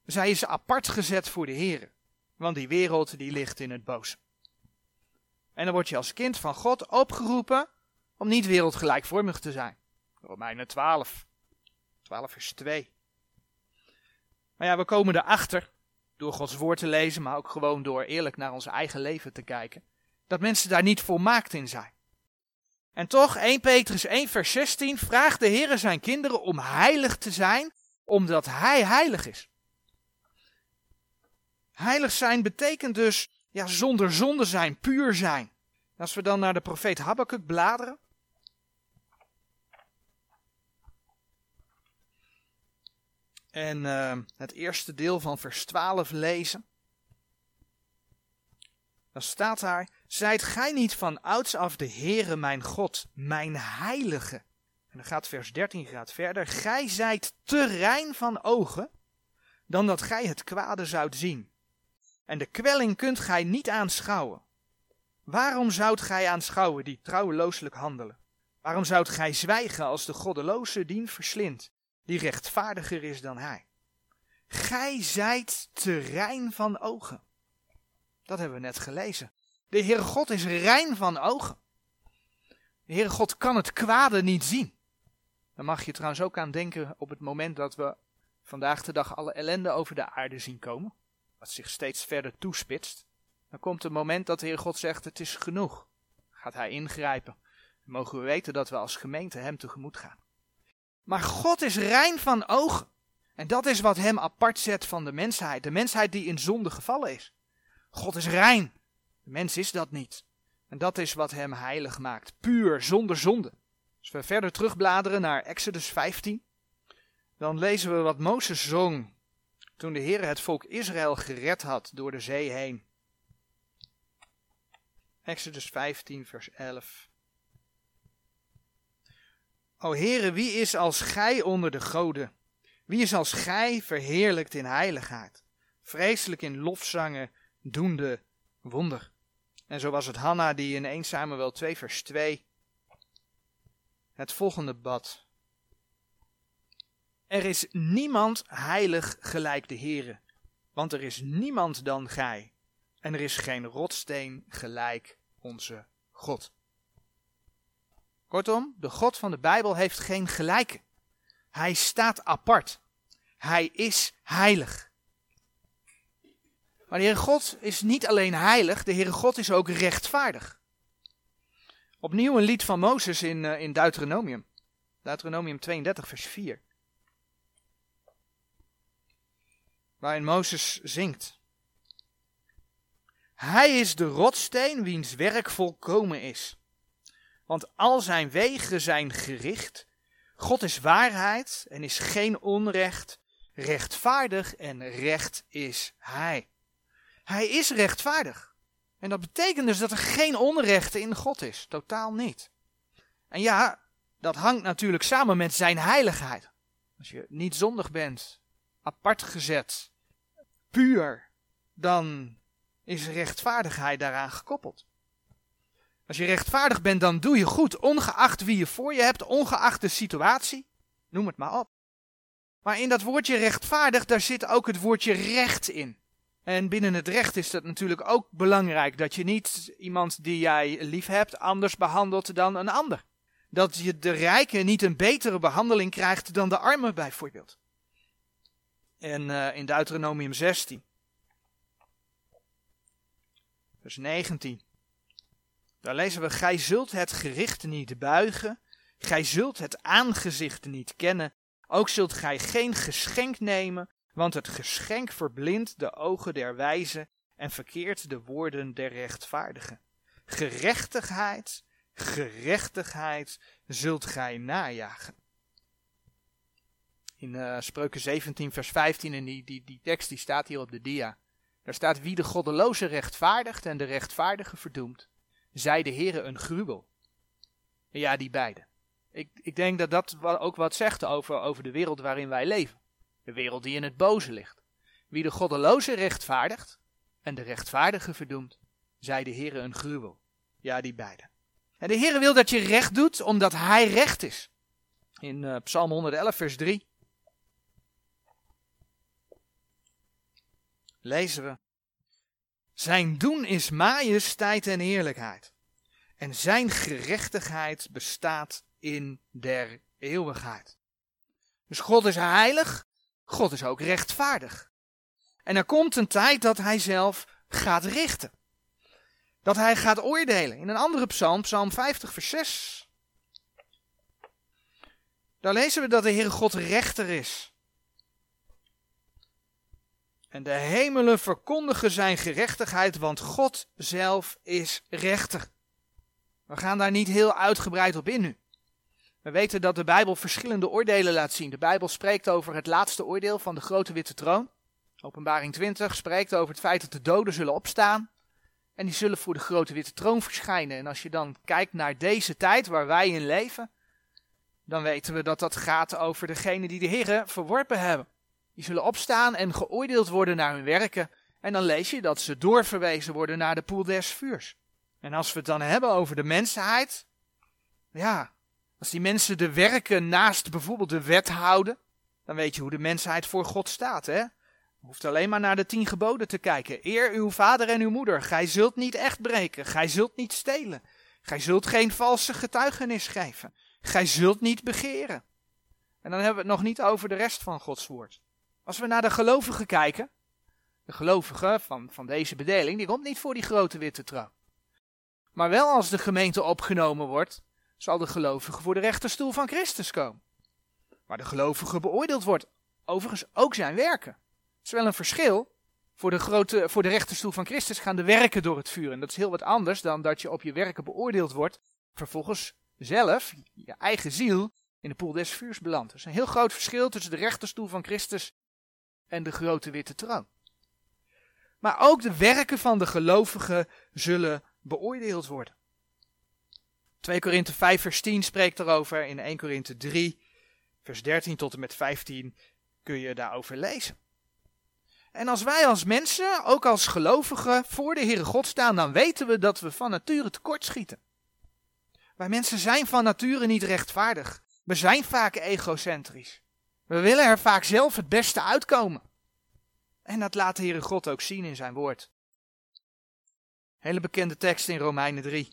Zij 0.06 0.30
is 0.30 0.44
apart 0.44 0.88
gezet 0.88 1.28
voor 1.28 1.46
de 1.46 1.52
Heer. 1.52 1.92
Want 2.36 2.56
die 2.56 2.68
wereld 2.68 3.18
die 3.18 3.32
ligt 3.32 3.60
in 3.60 3.70
het 3.70 3.84
boze. 3.84 4.16
En 5.54 5.64
dan 5.64 5.74
word 5.74 5.88
je 5.88 5.96
als 5.96 6.12
kind 6.12 6.38
van 6.38 6.54
God 6.54 6.88
opgeroepen 6.90 7.68
om 8.16 8.28
niet 8.28 8.46
wereldgelijkvormig 8.46 9.38
te 9.38 9.52
zijn. 9.52 9.76
Romeinen 10.20 10.66
12. 10.66 11.26
12 12.02 12.32
vers 12.32 12.52
2. 12.52 12.90
Maar 14.56 14.68
ja, 14.68 14.76
we 14.76 14.84
komen 14.84 15.16
erachter, 15.16 15.70
door 16.16 16.32
Gods 16.32 16.56
woord 16.56 16.78
te 16.78 16.86
lezen, 16.86 17.22
maar 17.22 17.36
ook 17.36 17.48
gewoon 17.48 17.82
door 17.82 18.02
eerlijk 18.02 18.36
naar 18.36 18.52
ons 18.52 18.66
eigen 18.66 19.00
leven 19.00 19.32
te 19.32 19.42
kijken, 19.42 19.82
dat 20.26 20.40
mensen 20.40 20.68
daar 20.68 20.82
niet 20.82 21.00
volmaakt 21.00 21.52
in 21.52 21.68
zijn. 21.68 21.92
En 22.92 23.06
toch, 23.06 23.36
1 23.36 23.60
Petrus 23.60 24.04
1 24.04 24.28
vers 24.28 24.52
16 24.52 24.98
vraagt 24.98 25.40
de 25.40 25.46
Heer 25.46 25.78
zijn 25.78 26.00
kinderen 26.00 26.42
om 26.42 26.58
heilig 26.58 27.16
te 27.16 27.30
zijn, 27.30 27.72
omdat 28.04 28.46
Hij 28.46 28.84
heilig 28.84 29.26
is. 29.26 29.48
Heilig 31.74 32.12
zijn 32.12 32.42
betekent 32.42 32.94
dus 32.94 33.30
ja, 33.50 33.66
zonder 33.66 34.12
zonde 34.12 34.44
zijn, 34.44 34.78
puur 34.78 35.14
zijn. 35.14 35.52
Als 35.96 36.14
we 36.14 36.22
dan 36.22 36.40
naar 36.40 36.54
de 36.54 36.60
profeet 36.60 36.98
Habakkuk 36.98 37.46
bladeren. 37.46 37.98
En 43.50 43.82
uh, 43.82 44.18
het 44.36 44.52
eerste 44.52 44.94
deel 44.94 45.20
van 45.20 45.38
vers 45.38 45.64
12 45.64 46.10
lezen. 46.10 46.66
Dan 49.12 49.22
staat 49.22 49.60
daar, 49.60 49.88
zijt 50.06 50.42
gij 50.42 50.72
niet 50.72 50.94
van 50.94 51.20
ouds 51.20 51.54
af 51.54 51.76
de 51.76 51.90
Heere 51.90 52.36
mijn 52.36 52.62
God, 52.62 53.06
mijn 53.12 53.56
heilige. 53.56 54.36
En 54.88 55.00
dan 55.00 55.04
gaat 55.04 55.28
vers 55.28 55.52
13 55.52 55.86
gaat 55.86 56.12
verder. 56.12 56.46
Gij 56.46 56.88
zijt 56.88 57.34
te 57.44 57.66
rein 57.66 58.14
van 58.14 58.42
ogen, 58.42 58.90
dan 59.66 59.86
dat 59.86 60.02
gij 60.02 60.26
het 60.26 60.44
kwade 60.44 60.86
zoudt 60.86 61.16
zien. 61.16 61.52
En 62.24 62.38
de 62.38 62.46
kwelling 62.46 62.96
kunt 62.96 63.18
gij 63.18 63.44
niet 63.44 63.70
aanschouwen. 63.70 64.42
Waarom 65.24 65.70
zoudt 65.70 66.00
gij 66.00 66.28
aanschouwen 66.28 66.84
die 66.84 67.00
trouwelooselijk 67.02 67.74
handelen? 67.74 68.18
Waarom 68.60 68.84
zoudt 68.84 69.08
gij 69.08 69.32
zwijgen 69.32 69.84
als 69.84 70.04
de 70.04 70.12
goddeloze 70.12 70.84
dien 70.84 71.08
verslindt, 71.08 71.70
die 72.04 72.18
rechtvaardiger 72.18 73.02
is 73.02 73.20
dan 73.20 73.38
hij? 73.38 73.66
Gij 74.46 75.02
zijt 75.02 75.68
te 75.72 75.98
rein 75.98 76.52
van 76.52 76.80
ogen. 76.80 77.22
Dat 78.22 78.38
hebben 78.38 78.56
we 78.56 78.66
net 78.66 78.78
gelezen. 78.78 79.32
De 79.68 79.82
Heere 79.82 80.02
God 80.02 80.30
is 80.30 80.44
rein 80.44 80.96
van 80.96 81.18
ogen. 81.18 81.58
De 82.84 82.92
Heere 82.92 83.08
God 83.10 83.36
kan 83.36 83.56
het 83.56 83.72
kwade 83.72 84.22
niet 84.22 84.44
zien. 84.44 84.74
Dan 85.54 85.64
mag 85.64 85.84
je 85.84 85.92
trouwens 85.92 86.20
ook 86.20 86.38
aan 86.38 86.50
denken 86.50 86.94
op 86.98 87.08
het 87.08 87.20
moment 87.20 87.56
dat 87.56 87.74
we 87.74 87.96
vandaag 88.42 88.82
de 88.82 88.92
dag 88.92 89.16
alle 89.16 89.32
ellende 89.32 89.70
over 89.70 89.94
de 89.94 90.10
aarde 90.10 90.38
zien 90.38 90.58
komen 90.58 90.94
wat 91.44 91.52
zich 91.52 91.70
steeds 91.70 92.04
verder 92.04 92.38
toespitst, 92.38 93.06
dan 93.50 93.58
komt 93.58 93.82
het 93.82 93.92
moment 93.92 94.26
dat 94.26 94.40
de 94.40 94.46
Heer 94.46 94.58
God 94.58 94.78
zegt: 94.78 95.04
Het 95.04 95.20
is 95.20 95.36
genoeg. 95.36 95.86
Gaat 96.30 96.54
hij 96.54 96.70
ingrijpen. 96.70 97.36
mogen 97.82 98.18
we 98.18 98.24
weten 98.24 98.52
dat 98.52 98.68
we 98.68 98.76
als 98.76 98.96
gemeente 98.96 99.38
Hem 99.38 99.56
tegemoet 99.56 99.96
gaan. 99.96 100.18
Maar 101.02 101.20
God 101.20 101.62
is 101.62 101.76
rein 101.76 102.18
van 102.18 102.48
ogen. 102.48 102.88
En 103.34 103.46
dat 103.46 103.66
is 103.66 103.80
wat 103.80 103.96
Hem 103.96 104.18
apart 104.18 104.58
zet 104.58 104.84
van 104.84 105.04
de 105.04 105.12
mensheid. 105.12 105.62
De 105.62 105.70
mensheid 105.70 106.12
die 106.12 106.24
in 106.24 106.38
zonde 106.38 106.70
gevallen 106.70 107.14
is. 107.14 107.32
God 107.90 108.16
is 108.16 108.28
rein. 108.28 108.72
De 109.22 109.30
mens 109.30 109.56
is 109.56 109.72
dat 109.72 109.90
niet. 109.90 110.24
En 110.68 110.78
dat 110.78 110.98
is 110.98 111.12
wat 111.12 111.30
Hem 111.30 111.52
heilig 111.52 111.98
maakt. 111.98 112.32
Puur, 112.40 112.82
zonder 112.82 113.16
zonde. 113.16 113.52
Als 114.00 114.10
we 114.10 114.22
verder 114.22 114.52
terugbladeren 114.52 115.20
naar 115.20 115.42
Exodus 115.42 115.86
15, 115.86 116.44
dan 117.38 117.58
lezen 117.58 117.96
we 117.96 118.02
wat 118.02 118.18
Mozes 118.18 118.68
zong 118.68 119.13
toen 119.76 119.92
de 119.92 119.98
Heer 119.98 120.24
het 120.26 120.40
volk 120.40 120.64
Israël 120.64 121.16
gered 121.16 121.62
had 121.62 121.90
door 121.94 122.10
de 122.10 122.20
zee 122.20 122.50
heen. 122.50 122.84
Exodus 125.22 125.66
15, 125.66 126.26
vers 126.26 126.50
11. 126.50 127.08
O 129.78 129.94
Heere, 129.94 130.32
wie 130.32 130.50
is 130.52 130.76
als 130.76 131.00
gij 131.00 131.42
onder 131.42 131.70
de 131.70 131.80
goden? 131.80 132.32
Wie 132.84 133.02
is 133.02 133.14
als 133.14 133.32
gij 133.32 133.82
verheerlijkt 133.82 134.54
in 134.54 134.64
heiligheid? 134.64 135.44
Vreselijk 135.82 136.42
in 136.42 136.58
lofzangen, 136.58 137.30
doende 137.60 138.22
wonder. 138.60 139.12
En 139.66 139.80
zo 139.80 139.90
was 139.90 140.06
het 140.06 140.16
Hanna 140.16 140.54
die 140.54 140.74
in 140.74 140.84
1 140.84 141.04
Samuel 141.04 141.50
2 141.50 141.76
vers 141.76 142.02
2 142.02 142.46
het 144.14 144.32
volgende 144.32 144.74
bad. 144.74 145.23
Er 147.34 147.44
is 147.44 147.66
niemand 147.70 148.42
heilig 148.46 149.16
gelijk 149.20 149.68
de 149.68 149.78
Heere, 149.78 150.18
want 150.72 150.92
er 150.92 151.02
is 151.02 151.20
niemand 151.20 151.84
dan 151.84 152.08
gij, 152.08 152.52
en 153.00 153.14
er 153.14 153.20
is 153.20 153.36
geen 153.36 153.64
rotsteen 153.64 154.44
gelijk 154.48 155.18
onze 155.38 155.86
God. 156.10 156.52
Kortom, 158.26 158.74
de 158.78 158.90
God 158.90 159.16
van 159.16 159.30
de 159.30 159.38
Bijbel 159.38 159.76
heeft 159.76 159.98
geen 159.98 160.28
gelijke. 160.28 160.80
Hij 161.50 161.74
staat 161.74 162.24
apart. 162.24 162.80
Hij 163.36 163.66
is 163.66 164.12
heilig. 164.22 164.90
Maar 166.88 166.98
de 166.98 167.04
Heere 167.04 167.20
God 167.20 167.56
is 167.60 167.80
niet 167.80 168.06
alleen 168.06 168.34
heilig, 168.34 168.82
de 168.82 168.94
Heere 168.94 169.12
God 169.12 169.38
is 169.38 169.50
ook 169.50 169.68
rechtvaardig. 169.68 170.60
Opnieuw 172.00 172.38
een 172.38 172.44
lied 172.44 172.64
van 172.64 172.78
Mozes 172.78 173.22
in, 173.22 173.44
uh, 173.44 173.60
in 173.60 173.72
Deuteronomium. 173.72 174.46
Deuteronomium 175.02 175.58
32, 175.58 176.08
vers 176.08 176.24
4. 176.24 176.62
Waarin 180.04 180.24
Mozes 180.24 180.80
zingt. 180.82 181.40
Hij 183.34 183.78
is 183.78 183.94
de 183.94 184.04
rotsteen 184.04 184.82
wiens 184.82 185.14
werk 185.14 185.50
volkomen 185.50 186.22
is. 186.22 186.56
Want 187.46 187.76
al 187.76 188.00
zijn 188.00 188.30
wegen 188.30 188.80
zijn 188.80 189.12
gericht. 189.12 189.86
God 190.36 190.62
is 190.62 190.80
waarheid 190.80 191.66
en 191.68 191.84
is 191.84 191.98
geen 191.98 192.40
onrecht. 192.40 193.18
Rechtvaardig 193.54 194.54
en 194.54 194.90
recht 194.90 195.44
is 195.48 195.94
Hij. 195.98 196.48
Hij 197.22 197.48
is 197.48 197.70
rechtvaardig. 197.70 198.54
En 198.98 199.08
dat 199.08 199.20
betekent 199.20 199.66
dus 199.66 199.78
dat 199.78 199.90
er 199.90 199.96
geen 199.96 200.36
onrecht 200.36 200.94
in 200.94 201.14
God 201.14 201.42
is. 201.42 201.66
Totaal 201.68 202.12
niet. 202.12 202.50
En 203.28 203.40
ja, 203.40 203.80
dat 204.18 204.36
hangt 204.36 204.62
natuurlijk 204.62 205.02
samen 205.02 205.36
met 205.36 205.54
zijn 205.54 205.78
heiligheid. 205.78 206.50
Als 206.98 207.08
je 207.08 207.26
niet 207.28 207.54
zondig 207.54 207.90
bent, 207.90 208.40
apart 208.82 209.22
gezet, 209.22 209.92
puur, 210.74 211.30
dan 211.74 212.36
is 212.84 213.08
rechtvaardigheid 213.08 214.00
daaraan 214.00 214.30
gekoppeld. 214.30 214.86
Als 216.06 216.16
je 216.16 216.24
rechtvaardig 216.24 216.82
bent, 216.82 217.00
dan 217.00 217.20
doe 217.20 217.38
je 217.38 217.44
goed, 217.44 217.78
ongeacht 217.78 218.44
wie 218.44 218.56
je 218.56 218.66
voor 218.66 218.94
je 218.94 219.02
hebt, 219.02 219.22
ongeacht 219.22 219.80
de 219.80 219.88
situatie. 219.88 220.66
Noem 221.08 221.26
het 221.26 221.36
maar 221.36 221.58
op. 221.58 221.68
Maar 222.62 222.80
in 222.80 222.88
dat 222.88 223.02
woordje 223.02 223.36
rechtvaardig, 223.36 224.04
daar 224.04 224.20
zit 224.20 224.46
ook 224.46 224.66
het 224.66 224.80
woordje 224.80 225.12
recht 225.12 225.68
in. 225.68 225.98
En 226.42 226.68
binnen 226.68 226.94
het 226.94 227.08
recht 227.08 227.36
is 227.36 227.52
het 227.52 227.64
natuurlijk 227.64 228.08
ook 228.08 228.28
belangrijk 228.30 228.98
dat 228.98 229.14
je 229.14 229.24
niet 229.24 229.74
iemand 229.78 230.24
die 230.24 230.38
jij 230.38 230.84
lief 230.84 231.06
hebt 231.06 231.38
anders 231.38 231.76
behandelt 231.76 232.34
dan 232.34 232.54
een 232.54 232.68
ander. 232.68 233.04
Dat 233.50 233.76
je 233.76 233.98
de 233.98 234.10
rijke 234.10 234.58
niet 234.58 234.82
een 234.82 234.96
betere 234.96 235.38
behandeling 235.38 235.90
krijgt 235.90 236.34
dan 236.34 236.48
de 236.48 236.58
arme 236.58 236.92
bijvoorbeeld. 236.92 237.58
En 239.04 239.22
uh, 239.22 239.56
in 239.56 239.66
Deuteronomium 239.66 240.32
16, 240.32 240.82
vers 243.80 243.96
19. 243.96 244.60
Daar 245.80 245.94
lezen 245.94 246.20
we: 246.22 246.30
Gij 246.30 246.58
zult 246.58 246.92
het 246.92 247.12
gericht 247.12 247.66
niet 247.66 247.98
buigen, 247.98 248.60
gij 248.98 249.24
zult 249.24 249.58
het 249.58 249.82
aangezicht 249.82 250.64
niet 250.64 250.96
kennen, 250.96 251.34
ook 251.66 251.88
zult 251.88 252.12
gij 252.12 252.38
geen 252.38 252.74
geschenk 252.74 253.40
nemen 253.40 253.88
want 254.12 254.34
het 254.34 254.48
geschenk 254.48 255.12
verblindt 255.12 255.78
de 255.78 255.94
ogen 255.94 256.34
der 256.34 256.56
wijze 256.56 257.08
en 257.36 257.50
verkeert 257.50 258.10
de 258.10 258.20
woorden 258.20 258.74
der 258.74 258.92
rechtvaardigen. 258.92 259.80
Gerechtigheid, 260.24 261.64
gerechtigheid 261.94 263.40
zult 263.66 264.06
gij 264.06 264.38
najagen. 264.38 265.14
In 267.24 267.34
uh, 267.34 267.56
Spreuken 267.60 268.00
17 268.00 268.52
vers 268.52 268.68
15, 268.68 269.14
en 269.14 269.24
die, 269.24 269.44
die, 269.44 269.64
die 269.64 269.80
tekst 269.82 270.08
die 270.08 270.18
staat 270.18 270.48
hier 270.48 270.60
op 270.60 270.70
de 270.70 270.80
dia. 270.80 271.16
Daar 271.62 271.74
staat 271.74 272.00
wie 272.00 272.14
de 272.14 272.24
goddeloze 272.24 272.86
rechtvaardigt 272.86 273.66
en 273.66 273.76
de 273.76 273.84
rechtvaardige 273.84 274.56
verdoemt, 274.56 275.08
zij 275.52 275.82
de 275.82 275.94
Heere 275.94 276.22
een 276.22 276.38
gruwel. 276.38 276.86
Ja, 277.90 278.16
die 278.16 278.30
beide. 278.30 278.66
Ik, 279.12 279.28
ik 279.34 279.56
denk 279.56 279.78
dat 279.78 279.90
dat 279.90 280.16
ook 280.22 280.56
wat 280.56 280.74
zegt 280.74 281.04
over, 281.04 281.40
over 281.40 281.62
de 281.62 281.70
wereld 281.70 282.00
waarin 282.00 282.28
wij 282.28 282.46
leven. 282.46 282.80
De 283.22 283.32
wereld 283.32 283.62
die 283.62 283.74
in 283.74 283.82
het 283.82 283.96
boze 283.96 284.32
ligt. 284.32 284.62
Wie 285.08 285.22
de 285.22 285.30
goddeloze 285.30 285.94
rechtvaardigt 285.94 286.78
en 287.22 287.34
de 287.34 287.42
rechtvaardige 287.42 288.14
verdoemt, 288.14 288.58
zij 288.98 289.24
de 289.24 289.34
Heere 289.34 289.58
een 289.58 289.74
gruwel. 289.74 290.18
Ja, 290.60 290.80
die 290.80 290.94
beide. 290.94 291.28
En 291.78 291.88
de 291.88 291.98
Heere 291.98 292.18
wil 292.18 292.34
dat 292.34 292.50
je 292.50 292.58
recht 292.58 292.94
doet, 292.94 293.20
omdat 293.20 293.52
Hij 293.52 293.88
recht 293.88 294.22
is. 294.22 294.50
In 295.20 295.42
uh, 295.42 295.56
Psalm 295.62 295.90
111, 295.90 296.36
vers 296.36 296.56
3. 296.56 296.92
Lezen 301.04 301.44
we. 301.44 301.58
Zijn 302.72 303.18
doen 303.18 303.44
is 303.44 303.70
majesteit 303.70 304.66
en 304.66 304.80
heerlijkheid. 304.80 305.52
En 306.16 306.34
zijn 306.34 306.70
gerechtigheid 306.70 307.88
bestaat 307.90 308.64
in 308.78 309.20
der 309.30 309.80
eeuwigheid. 309.98 310.78
Dus 311.66 311.80
God 311.80 312.06
is 312.06 312.14
heilig 312.14 312.86
God 313.24 313.52
is 313.52 313.64
ook 313.64 313.80
rechtvaardig. 313.80 314.70
En 315.42 315.56
er 315.56 315.64
komt 315.64 315.96
een 315.96 316.06
tijd 316.06 316.42
dat 316.42 316.56
hij 316.56 316.78
zelf 316.78 317.26
gaat 317.48 317.84
richten. 317.84 318.32
Dat 319.42 319.56
hij 319.56 319.76
gaat 319.76 320.02
oordelen. 320.02 320.58
In 320.58 320.68
een 320.68 320.76
andere 320.76 321.06
psalm, 321.06 321.42
psalm 321.42 321.72
50 321.72 322.12
vers 322.12 322.28
6. 322.28 322.88
Daar 325.40 325.52
lezen 325.52 325.82
we 325.82 325.88
dat 325.88 326.02
de 326.02 326.12
Heere 326.12 326.30
God 326.30 326.54
rechter 326.54 327.08
is. 327.08 327.53
En 330.34 330.42
de 330.42 330.50
hemelen 330.50 331.18
verkondigen 331.18 331.90
zijn 331.90 332.18
gerechtigheid, 332.18 332.98
want 332.98 333.20
God 333.20 333.68
zelf 333.76 334.38
is 334.42 334.82
rechter. 334.88 335.48
We 336.46 336.56
gaan 336.56 336.78
daar 336.78 336.90
niet 336.90 337.08
heel 337.08 337.34
uitgebreid 337.34 337.96
op 337.96 338.08
in 338.08 338.20
nu. 338.20 338.36
We 339.22 339.30
weten 339.30 339.60
dat 339.60 339.74
de 339.74 339.84
Bijbel 339.84 340.16
verschillende 340.16 340.68
oordelen 340.68 341.12
laat 341.12 341.32
zien. 341.32 341.50
De 341.50 341.58
Bijbel 341.58 341.88
spreekt 341.88 342.28
over 342.28 342.54
het 342.54 342.66
laatste 342.66 343.04
oordeel 343.04 343.38
van 343.38 343.54
de 343.54 343.60
grote 343.60 343.92
witte 343.92 344.14
troon. 344.14 344.50
Openbaring 345.00 345.52
20 345.52 345.94
spreekt 345.94 346.34
over 346.34 346.48
het 346.48 346.60
feit 346.60 346.80
dat 346.80 346.92
de 346.92 347.02
doden 347.02 347.32
zullen 347.32 347.54
opstaan. 347.54 348.10
En 348.74 348.86
die 348.86 348.94
zullen 348.94 349.18
voor 349.18 349.34
de 349.34 349.40
grote 349.40 349.72
witte 349.72 349.92
troon 349.92 350.22
verschijnen. 350.22 350.78
En 350.78 350.86
als 350.86 351.02
je 351.02 351.10
dan 351.10 351.36
kijkt 351.44 351.72
naar 351.72 351.98
deze 351.98 352.36
tijd 352.36 352.66
waar 352.66 352.86
wij 352.86 353.08
in 353.08 353.26
leven, 353.26 353.70
dan 354.64 354.82
weten 354.82 355.14
we 355.14 355.22
dat 355.22 355.38
dat 355.38 355.56
gaat 355.56 355.96
over 355.96 356.26
degenen 356.26 356.68
die 356.68 356.80
de 356.80 356.86
Heeren 356.86 357.28
verworpen 357.28 357.80
hebben. 357.80 358.06
Die 358.54 358.64
zullen 358.64 358.84
opstaan 358.84 359.34
en 359.34 359.54
geoordeeld 359.54 360.08
worden 360.08 360.36
naar 360.36 360.54
hun 360.54 360.64
werken. 360.64 361.10
En 361.40 361.52
dan 361.52 361.62
lees 361.62 361.90
je 361.90 362.02
dat 362.02 362.20
ze 362.20 362.38
doorverwezen 362.38 363.12
worden 363.12 363.38
naar 363.38 363.54
de 363.54 363.62
poel 363.62 363.84
des 363.84 364.06
vuurs. 364.06 364.56
En 365.00 365.12
als 365.12 365.32
we 365.32 365.38
het 365.38 365.48
dan 365.48 365.60
hebben 365.60 365.90
over 365.90 366.16
de 366.16 366.24
mensheid, 366.24 367.06
ja, 367.90 368.32
als 368.78 368.90
die 368.90 369.00
mensen 369.00 369.38
de 369.38 369.52
werken 369.52 370.08
naast 370.08 370.50
bijvoorbeeld 370.50 370.88
de 370.88 371.02
wet 371.02 371.28
houden, 371.28 371.78
dan 372.24 372.36
weet 372.36 372.54
je 372.54 372.60
hoe 372.60 372.70
de 372.70 372.78
mensheid 372.78 373.26
voor 373.26 373.44
God 373.44 373.68
staat. 373.68 374.06
Hè? 374.06 374.18
Je 374.18 374.90
hoeft 374.90 375.04
alleen 375.04 375.28
maar 375.28 375.40
naar 375.40 375.56
de 375.56 375.66
tien 375.66 375.86
geboden 375.86 376.28
te 376.28 376.38
kijken. 376.38 376.78
Eer 376.82 377.12
uw 377.12 377.30
vader 377.30 377.68
en 377.68 377.80
uw 377.80 377.90
moeder. 377.90 378.22
Gij 378.22 378.46
zult 378.46 378.76
niet 378.76 378.94
echt 378.94 379.22
breken. 379.22 379.66
Gij 379.66 379.88
zult 379.88 380.16
niet 380.16 380.32
stelen. 380.32 380.82
Gij 381.22 381.40
zult 381.40 381.66
geen 381.66 381.92
valse 381.92 382.34
getuigenis 382.34 383.06
geven. 383.06 383.54
Gij 383.80 384.06
zult 384.06 384.40
niet 384.40 384.64
begeren. 384.64 385.24
En 386.02 386.10
dan 386.10 386.20
hebben 386.20 386.34
we 386.34 386.48
het 386.48 386.58
nog 386.58 386.62
niet 386.62 386.82
over 386.82 387.08
de 387.08 387.14
rest 387.14 387.42
van 387.42 387.60
Gods 387.60 387.86
woord. 387.86 388.22
Als 388.64 388.78
we 388.78 388.86
naar 388.86 389.02
de 389.02 389.10
gelovigen 389.10 389.66
kijken, 389.66 390.10
de 390.84 390.92
gelovigen 390.92 391.60
van, 391.60 391.88
van 391.90 392.06
deze 392.06 392.36
bedeling, 392.36 392.78
die 392.78 392.86
komt 392.86 393.04
niet 393.04 393.18
voor 393.18 393.34
die 393.34 393.42
grote 393.42 393.78
witte 393.78 394.04
troon. 394.04 394.30
Maar 395.32 395.50
wel 395.50 395.68
als 395.68 395.88
de 395.88 395.98
gemeente 395.98 396.42
opgenomen 396.42 397.06
wordt, 397.06 397.42
zal 397.76 397.98
de 397.98 398.06
gelovige 398.06 398.62
voor 398.62 398.74
de 398.74 398.80
rechterstoel 398.80 399.32
van 399.32 399.48
Christus 399.48 399.90
komen. 399.90 400.22
Waar 401.06 401.16
de 401.16 401.24
gelovige 401.24 401.80
beoordeeld 401.80 402.24
wordt, 402.24 402.46
overigens 402.84 403.24
ook 403.32 403.54
zijn 403.54 403.74
werken. 403.74 404.12
Het 404.56 404.66
is 404.66 404.70
wel 404.70 404.86
een 404.86 404.92
verschil. 404.92 405.52
Voor 405.94 406.10
de, 406.10 406.18
grote, 406.18 406.68
voor 406.68 406.82
de 406.82 406.88
rechterstoel 406.88 407.32
van 407.32 407.46
Christus 407.46 407.78
gaan 407.78 407.96
de 407.96 408.02
werken 408.02 408.42
door 408.42 408.56
het 408.56 408.68
vuur. 408.68 408.92
En 408.92 409.00
dat 409.00 409.10
is 409.10 409.16
heel 409.16 409.30
wat 409.30 409.42
anders 409.42 409.80
dan 409.80 410.02
dat 410.02 410.20
je 410.20 410.30
op 410.30 410.42
je 410.42 410.52
werken 410.52 410.84
beoordeeld 410.84 411.32
wordt. 411.32 411.60
Vervolgens 411.94 412.54
zelf, 412.76 413.34
je 413.52 413.74
eigen 413.78 414.12
ziel, 414.12 414.52
in 414.80 414.88
de 414.88 414.96
poel 414.96 415.12
des 415.12 415.30
vuurs 415.30 415.60
belandt. 415.60 415.92
Er 415.92 415.98
is 415.98 416.04
een 416.04 416.12
heel 416.12 416.26
groot 416.26 416.52
verschil 416.52 416.88
tussen 416.88 417.10
de 417.10 417.16
rechterstoel 417.16 417.66
van 417.66 417.84
Christus 417.84 418.32
en 419.06 419.22
de 419.22 419.32
grote 419.32 419.70
witte 419.70 419.94
troon. 419.94 420.26
Maar 421.58 421.76
ook 421.78 422.02
de 422.02 422.16
werken 422.16 422.58
van 422.58 422.78
de 422.78 422.86
gelovigen 422.86 423.68
zullen 423.92 424.42
beoordeeld 424.60 425.26
worden. 425.26 425.54
2 427.00 427.18
Korinthe 427.18 427.52
5 427.52 427.80
vers 427.80 428.00
10 428.00 428.22
spreekt 428.22 428.60
erover. 428.60 429.06
In 429.06 429.18
1 429.18 429.36
Korinthe 429.36 429.76
3 429.76 430.22
vers 430.82 431.02
13 431.02 431.36
tot 431.36 431.54
en 431.54 431.60
met 431.60 431.74
15 431.74 432.36
kun 432.82 432.98
je 432.98 433.14
daarover 433.14 433.56
lezen. 433.56 433.98
En 435.12 435.28
als 435.28 435.42
wij 435.42 435.66
als 435.66 435.84
mensen, 435.84 436.44
ook 436.44 436.66
als 436.66 436.86
gelovigen, 436.86 437.64
voor 437.64 437.94
de 437.94 438.00
Heere 438.00 438.24
God 438.24 438.46
staan, 438.46 438.76
dan 438.76 438.92
weten 438.92 439.26
we 439.26 439.38
dat 439.38 439.60
we 439.60 439.70
van 439.70 439.90
nature 439.90 440.30
tekortschieten. 440.30 440.98
Wij 442.16 442.28
mensen 442.28 442.58
zijn 442.58 442.86
van 442.86 443.04
nature 443.04 443.46
niet 443.46 443.62
rechtvaardig. 443.62 444.42
We 444.64 444.74
zijn 444.74 445.04
vaak 445.04 445.36
egocentrisch. 445.36 446.42
We 446.86 447.00
willen 447.00 447.24
er 447.24 447.38
vaak 447.38 447.64
zelf 447.64 447.96
het 447.96 448.08
beste 448.08 448.42
uitkomen. 448.42 449.02
En 450.02 450.20
dat 450.20 450.34
laat 450.34 450.56
de 450.56 450.62
Heere 450.62 450.80
God 450.80 451.08
ook 451.08 451.20
zien 451.20 451.44
in 451.44 451.56
zijn 451.56 451.74
woord. 451.74 452.10
Hele 453.78 454.00
bekende 454.00 454.36
tekst 454.36 454.68
in 454.68 454.78
Romeinen 454.78 455.22
3. 455.22 455.52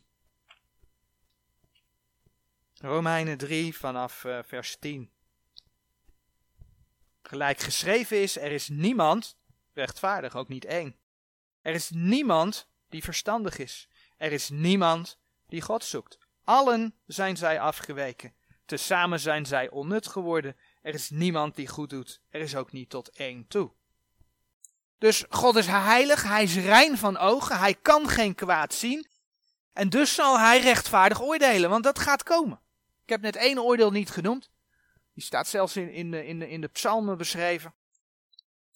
Romeinen 2.73 3.37
3 3.37 3.77
vanaf 3.77 4.23
uh, 4.23 4.39
vers 4.43 4.77
10. 4.79 5.11
Gelijk 7.21 7.59
geschreven 7.59 8.21
is, 8.21 8.37
er 8.37 8.51
is 8.51 8.67
niemand 8.69 9.37
rechtvaardig, 9.73 10.35
ook 10.35 10.47
niet 10.47 10.65
één. 10.65 10.99
Er 11.61 11.73
is 11.73 11.89
niemand 11.89 12.69
die 12.89 13.03
verstandig 13.03 13.57
is. 13.57 13.89
Er 14.17 14.31
is 14.31 14.49
niemand 14.49 15.19
die 15.47 15.61
God 15.61 15.83
zoekt. 15.83 16.17
Allen 16.43 16.95
zijn 17.05 17.37
zij 17.37 17.59
afgeweken. 17.59 18.35
Tezamen 18.65 19.19
zijn 19.19 19.45
zij 19.45 19.69
onnut 19.69 20.07
geworden. 20.07 20.55
Er 20.81 20.93
is 20.93 21.09
niemand 21.09 21.55
die 21.55 21.67
goed 21.67 21.89
doet. 21.89 22.21
Er 22.29 22.41
is 22.41 22.55
ook 22.55 22.71
niet 22.71 22.89
tot 22.89 23.09
één 23.09 23.47
toe. 23.47 23.71
Dus 24.97 25.25
God 25.29 25.55
is 25.55 25.67
heilig, 25.67 26.23
hij 26.23 26.43
is 26.43 26.55
rein 26.55 26.97
van 26.97 27.17
ogen, 27.17 27.59
hij 27.59 27.73
kan 27.73 28.09
geen 28.09 28.35
kwaad 28.35 28.73
zien. 28.73 29.07
En 29.73 29.89
dus 29.89 30.13
zal 30.15 30.39
hij 30.39 30.59
rechtvaardig 30.59 31.21
oordelen, 31.21 31.69
want 31.69 31.83
dat 31.83 31.99
gaat 31.99 32.23
komen. 32.23 32.59
Ik 33.03 33.09
heb 33.09 33.21
net 33.21 33.35
één 33.35 33.59
oordeel 33.59 33.91
niet 33.91 34.09
genoemd. 34.09 34.49
Die 35.13 35.23
staat 35.23 35.47
zelfs 35.47 35.75
in, 35.75 35.91
in, 35.91 36.11
de, 36.11 36.25
in, 36.25 36.39
de, 36.39 36.49
in 36.49 36.61
de 36.61 36.67
psalmen 36.67 37.17
beschreven. 37.17 37.73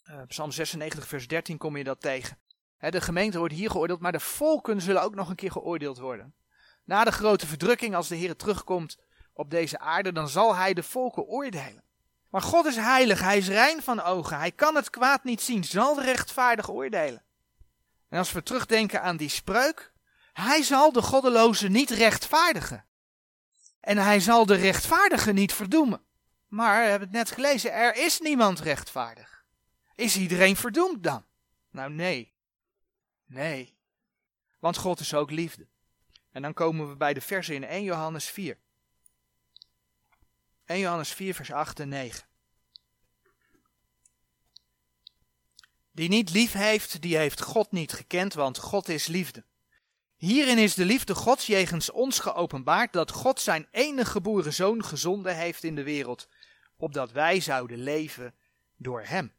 Uh, 0.10 0.22
Psalm 0.28 0.52
96, 0.52 1.08
vers 1.08 1.28
13 1.28 1.58
kom 1.58 1.78
je 1.78 1.84
dat 1.84 2.02
tegen. 2.02 2.38
de 2.80 3.02
gemeente 3.02 3.38
wordt 3.38 3.54
hier 3.54 3.70
geoordeeld, 3.72 4.00
maar 4.00 4.12
de 4.12 4.20
volken 4.20 4.82
zullen 4.82 5.02
ook 5.02 5.16
nog 5.16 5.30
een 5.30 5.36
keer 5.36 5.52
geoordeeld 5.52 5.98
worden. 5.98 6.36
Na 6.84 7.04
de 7.04 7.12
grote 7.12 7.48
verdrukking, 7.48 7.96
als 7.96 8.08
de 8.08 8.16
Heer 8.16 8.36
terugkomt 8.36 8.98
op 9.34 9.50
deze 9.50 9.80
aarde, 9.80 10.12
dan 10.12 10.30
zal 10.30 10.56
hij 10.56 10.74
de 10.74 10.84
volken 10.84 11.24
oordelen. 11.24 11.85
Maar 12.36 12.44
God 12.44 12.66
is 12.66 12.76
heilig, 12.76 13.20
hij 13.20 13.38
is 13.38 13.48
rein 13.48 13.82
van 13.82 14.02
ogen, 14.02 14.38
hij 14.38 14.52
kan 14.52 14.76
het 14.76 14.90
kwaad 14.90 15.24
niet 15.24 15.42
zien, 15.42 15.64
zal 15.64 16.02
rechtvaardig 16.02 16.70
oordelen. 16.70 17.24
En 18.10 18.18
als 18.18 18.32
we 18.32 18.44
terugdenken 18.44 19.02
aan 19.02 19.18
die 19.18 19.30
spreuk, 19.30 19.92
hij 20.34 20.64
zal 20.64 20.92
de 20.92 21.02
goddeloze 21.02 21.68
niet 21.68 21.90
rechtvaardigen. 21.90 22.86
En 23.80 23.98
hij 23.98 24.20
zal 24.20 24.46
de 24.46 24.56
rechtvaardige 24.56 25.32
niet 25.32 25.54
verdoemen. 25.54 26.02
Maar, 26.48 26.84
we 26.84 26.90
hebben 26.90 27.08
het 27.08 27.18
net 27.18 27.32
gelezen, 27.32 27.74
er 27.74 27.96
is 27.96 28.20
niemand 28.20 28.60
rechtvaardig. 28.60 29.46
Is 29.96 30.18
iedereen 30.18 30.56
verdoemd 30.56 31.04
dan? 31.04 31.26
Nou 31.72 31.92
nee. 31.92 32.34
Nee. 33.26 33.78
Want 34.60 34.78
God 34.78 35.00
is 35.00 35.14
ook 35.14 35.32
liefde. 35.32 35.68
En 36.32 36.42
dan 36.42 36.54
komen 36.54 36.90
we 36.90 36.96
bij 36.96 37.14
de 37.14 37.22
versen 37.22 37.56
in 37.56 37.64
1 37.64 37.84
Johannes 37.84 38.26
4. 38.26 38.58
1 40.66 40.80
Johannes 40.80 41.10
4, 41.10 41.34
vers 41.34 41.52
8 41.52 41.80
en 41.80 41.90
9. 41.90 42.26
Die 45.92 46.10
niet 46.10 46.32
lief 46.32 46.52
heeft, 46.52 47.02
die 47.02 47.18
heeft 47.18 47.42
God 47.42 47.72
niet 47.72 47.94
gekend, 47.94 48.34
want 48.34 48.58
God 48.58 48.90
is 48.90 49.08
liefde. 49.08 49.44
Hierin 50.16 50.58
is 50.58 50.74
de 50.74 50.86
liefde 50.86 51.16
Gods 51.16 51.46
jegens 51.46 51.92
ons 51.92 52.20
geopenbaard, 52.20 52.94
dat 52.94 53.12
God 53.12 53.42
zijn 53.42 53.68
enige 53.72 54.12
geboren 54.12 54.54
zoon 54.54 54.84
gezonden 54.84 55.36
heeft 55.36 55.64
in 55.64 55.76
de 55.76 55.84
wereld, 55.84 56.28
opdat 56.78 57.12
wij 57.12 57.40
zouden 57.40 57.80
leven 57.80 58.34
door 58.78 59.02
hem. 59.04 59.34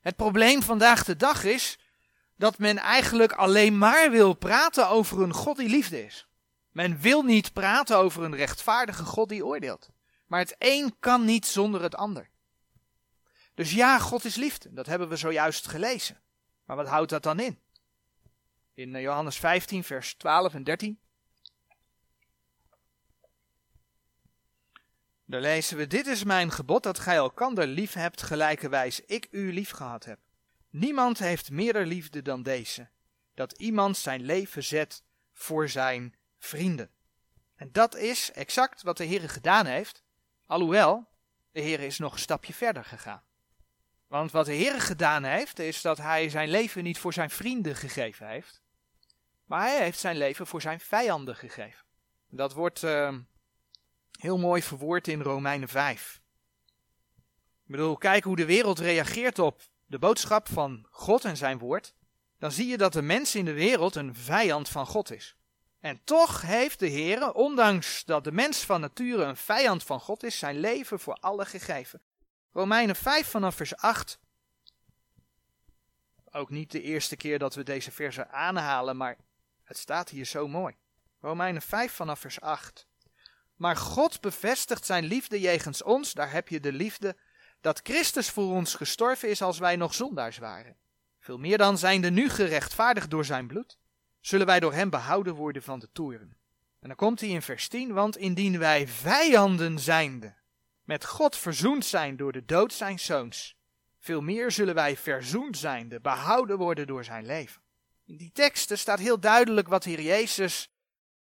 Het 0.00 0.16
probleem 0.16 0.62
vandaag 0.62 1.04
de 1.04 1.16
dag 1.16 1.44
is 1.44 1.78
dat 2.36 2.58
men 2.58 2.78
eigenlijk 2.78 3.32
alleen 3.32 3.78
maar 3.78 4.10
wil 4.10 4.34
praten 4.34 4.88
over 4.88 5.22
een 5.22 5.34
God 5.34 5.56
die 5.56 5.68
liefde 5.68 6.04
is. 6.04 6.26
Men 6.70 7.00
wil 7.00 7.22
niet 7.22 7.52
praten 7.52 7.96
over 7.96 8.22
een 8.22 8.36
rechtvaardige 8.36 9.04
God 9.04 9.28
die 9.28 9.44
oordeelt. 9.44 9.90
Maar 10.30 10.40
het 10.40 10.54
een 10.58 10.96
kan 11.00 11.24
niet 11.24 11.46
zonder 11.46 11.82
het 11.82 11.94
ander. 11.94 12.30
Dus 13.54 13.72
ja, 13.72 13.98
God 13.98 14.24
is 14.24 14.34
liefde. 14.34 14.72
Dat 14.72 14.86
hebben 14.86 15.08
we 15.08 15.16
zojuist 15.16 15.68
gelezen. 15.68 16.20
Maar 16.64 16.76
wat 16.76 16.88
houdt 16.88 17.10
dat 17.10 17.22
dan 17.22 17.40
in? 17.40 17.58
In 18.74 18.94
eh, 18.94 19.02
Johannes 19.02 19.36
15, 19.36 19.84
vers 19.84 20.14
12 20.14 20.54
en 20.54 20.64
13. 20.64 21.00
Daar 25.24 25.40
lezen 25.40 25.76
we: 25.76 25.86
Dit 25.86 26.06
is 26.06 26.24
mijn 26.24 26.50
gebod 26.50 26.82
dat 26.82 26.98
gij 26.98 27.16
elkander 27.16 27.66
lief 27.66 27.92
hebt, 27.92 28.22
gelijkerwijs 28.22 29.00
ik 29.00 29.28
u 29.30 29.52
lief 29.52 29.70
gehad 29.70 30.04
heb. 30.04 30.18
Niemand 30.68 31.18
heeft 31.18 31.50
meerder 31.50 31.86
liefde 31.86 32.22
dan 32.22 32.42
deze, 32.42 32.88
dat 33.34 33.52
iemand 33.52 33.96
zijn 33.96 34.22
leven 34.22 34.64
zet 34.64 35.02
voor 35.32 35.68
zijn 35.68 36.14
vrienden. 36.38 36.90
En 37.54 37.72
dat 37.72 37.96
is 37.96 38.32
exact 38.32 38.82
wat 38.82 38.96
de 38.96 39.04
Heer 39.04 39.30
gedaan 39.30 39.66
heeft 39.66 40.02
Alhoewel, 40.50 41.06
de 41.52 41.60
Heer 41.60 41.80
is 41.80 41.98
nog 41.98 42.12
een 42.12 42.18
stapje 42.18 42.52
verder 42.52 42.84
gegaan. 42.84 43.22
Want 44.06 44.30
wat 44.30 44.46
de 44.46 44.52
Heer 44.52 44.80
gedaan 44.80 45.24
heeft, 45.24 45.58
is 45.58 45.80
dat 45.80 45.98
hij 45.98 46.28
zijn 46.28 46.48
leven 46.48 46.82
niet 46.82 46.98
voor 46.98 47.12
zijn 47.12 47.30
vrienden 47.30 47.76
gegeven 47.76 48.28
heeft, 48.28 48.62
maar 49.44 49.60
hij 49.60 49.82
heeft 49.82 49.98
zijn 49.98 50.16
leven 50.16 50.46
voor 50.46 50.60
zijn 50.60 50.80
vijanden 50.80 51.36
gegeven. 51.36 51.84
Dat 52.28 52.52
wordt 52.52 52.82
uh, 52.82 53.16
heel 54.18 54.38
mooi 54.38 54.62
verwoord 54.62 55.08
in 55.08 55.22
Romeinen 55.22 55.68
5. 55.68 56.20
Ik 57.64 57.70
bedoel, 57.76 57.96
kijk 57.96 58.24
hoe 58.24 58.36
de 58.36 58.46
wereld 58.46 58.78
reageert 58.78 59.38
op 59.38 59.60
de 59.86 59.98
boodschap 59.98 60.48
van 60.48 60.86
God 60.90 61.24
en 61.24 61.36
zijn 61.36 61.58
woord. 61.58 61.94
Dan 62.38 62.52
zie 62.52 62.66
je 62.66 62.76
dat 62.76 62.92
de 62.92 63.02
mens 63.02 63.34
in 63.34 63.44
de 63.44 63.52
wereld 63.52 63.94
een 63.94 64.14
vijand 64.14 64.68
van 64.68 64.86
God 64.86 65.12
is. 65.12 65.36
En 65.80 66.00
toch 66.04 66.42
heeft 66.42 66.78
de 66.78 66.86
Heer, 66.86 67.32
ondanks 67.32 68.04
dat 68.04 68.24
de 68.24 68.32
mens 68.32 68.64
van 68.64 68.80
nature 68.80 69.22
een 69.22 69.36
vijand 69.36 69.82
van 69.82 70.00
God 70.00 70.22
is, 70.22 70.38
zijn 70.38 70.58
leven 70.58 71.00
voor 71.00 71.14
alle 71.14 71.44
gegeven. 71.44 72.02
Romeinen 72.52 72.96
5 72.96 73.26
vanaf 73.26 73.54
vers 73.54 73.76
8. 73.76 74.18
Ook 76.30 76.50
niet 76.50 76.70
de 76.70 76.82
eerste 76.82 77.16
keer 77.16 77.38
dat 77.38 77.54
we 77.54 77.62
deze 77.62 77.90
versen 77.90 78.30
aanhalen, 78.30 78.96
maar 78.96 79.16
het 79.64 79.78
staat 79.78 80.08
hier 80.08 80.24
zo 80.24 80.48
mooi. 80.48 80.76
Romeinen 81.20 81.62
5 81.62 81.92
vanaf 81.92 82.20
vers 82.20 82.40
8. 82.40 82.86
Maar 83.56 83.76
God 83.76 84.20
bevestigt 84.20 84.86
zijn 84.86 85.04
liefde 85.04 85.40
jegens 85.40 85.82
ons, 85.82 86.12
daar 86.12 86.32
heb 86.32 86.48
je 86.48 86.60
de 86.60 86.72
liefde, 86.72 87.16
dat 87.60 87.80
Christus 87.82 88.30
voor 88.30 88.52
ons 88.52 88.74
gestorven 88.74 89.28
is 89.28 89.42
als 89.42 89.58
wij 89.58 89.76
nog 89.76 89.94
zondaars 89.94 90.38
waren. 90.38 90.76
Veel 91.20 91.38
meer 91.38 91.58
dan 91.58 91.78
zijnde 91.78 92.10
nu 92.10 92.28
gerechtvaardigd 92.28 93.10
door 93.10 93.24
zijn 93.24 93.46
bloed 93.46 93.79
zullen 94.20 94.46
wij 94.46 94.60
door 94.60 94.72
hem 94.72 94.90
behouden 94.90 95.34
worden 95.34 95.62
van 95.62 95.78
de 95.78 95.88
toeren. 95.92 96.36
En 96.80 96.88
dan 96.88 96.96
komt 96.96 97.20
hij 97.20 97.28
in 97.28 97.42
vers 97.42 97.68
10, 97.68 97.92
want 97.92 98.16
indien 98.16 98.58
wij 98.58 98.88
vijanden 98.88 99.78
zijnde 99.78 100.38
met 100.90 101.04
God 101.04 101.36
verzoend 101.36 101.84
zijn 101.84 102.16
door 102.16 102.32
de 102.32 102.44
dood 102.44 102.72
zijn 102.72 102.98
zoons, 102.98 103.56
veel 103.98 104.20
meer 104.20 104.50
zullen 104.50 104.74
wij 104.74 104.96
verzoend 104.96 105.58
zijnde 105.58 106.00
behouden 106.00 106.58
worden 106.58 106.86
door 106.86 107.04
zijn 107.04 107.26
leven. 107.26 107.62
In 108.04 108.16
die 108.16 108.32
teksten 108.32 108.78
staat 108.78 108.98
heel 108.98 109.20
duidelijk 109.20 109.68
wat 109.68 109.84
Heer 109.84 110.00
Jezus 110.00 110.72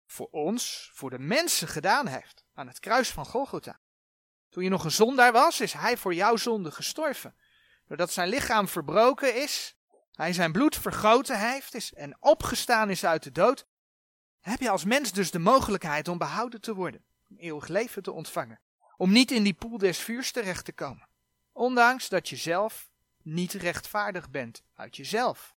voor 0.05 0.27
ons, 0.31 0.91
voor 0.93 1.09
de 1.09 1.19
mensen 1.19 1.67
gedaan 1.67 2.07
heeft 2.07 2.45
aan 2.53 2.67
het 2.67 2.79
kruis 2.79 3.09
van 3.09 3.25
Golgotha. 3.25 3.79
Toen 4.49 4.63
je 4.63 4.69
nog 4.69 4.83
een 4.83 4.91
zondaar 4.91 5.31
was, 5.31 5.61
is 5.61 5.73
hij 5.73 5.97
voor 5.97 6.13
jouw 6.13 6.35
zonde 6.35 6.71
gestorven. 6.71 7.35
Doordat 7.87 8.11
zijn 8.11 8.29
lichaam 8.29 8.67
verbroken 8.67 9.41
is, 9.41 9.75
hij 10.15 10.33
zijn 10.33 10.51
bloed 10.51 10.77
vergoten 10.77 11.39
heeft 11.39 11.73
is 11.73 11.93
en 11.93 12.17
opgestaan 12.19 12.89
is 12.89 13.05
uit 13.05 13.23
de 13.23 13.31
dood, 13.31 13.65
heb 14.39 14.59
je 14.59 14.69
als 14.69 14.83
mens 14.83 15.11
dus 15.11 15.31
de 15.31 15.39
mogelijkheid 15.39 16.07
om 16.07 16.17
behouden 16.17 16.61
te 16.61 16.73
worden, 16.73 17.03
om 17.29 17.37
eeuwig 17.37 17.67
leven 17.67 18.03
te 18.03 18.11
ontvangen, 18.11 18.59
om 18.97 19.11
niet 19.11 19.31
in 19.31 19.43
die 19.43 19.53
poel 19.53 19.77
des 19.77 19.99
vuurs 19.99 20.31
terecht 20.31 20.65
te 20.65 20.73
komen, 20.73 21.07
ondanks 21.51 22.09
dat 22.09 22.29
je 22.29 22.35
zelf 22.35 22.89
niet 23.21 23.53
rechtvaardig 23.53 24.29
bent 24.29 24.63
uit 24.75 24.95
jezelf. 24.95 25.55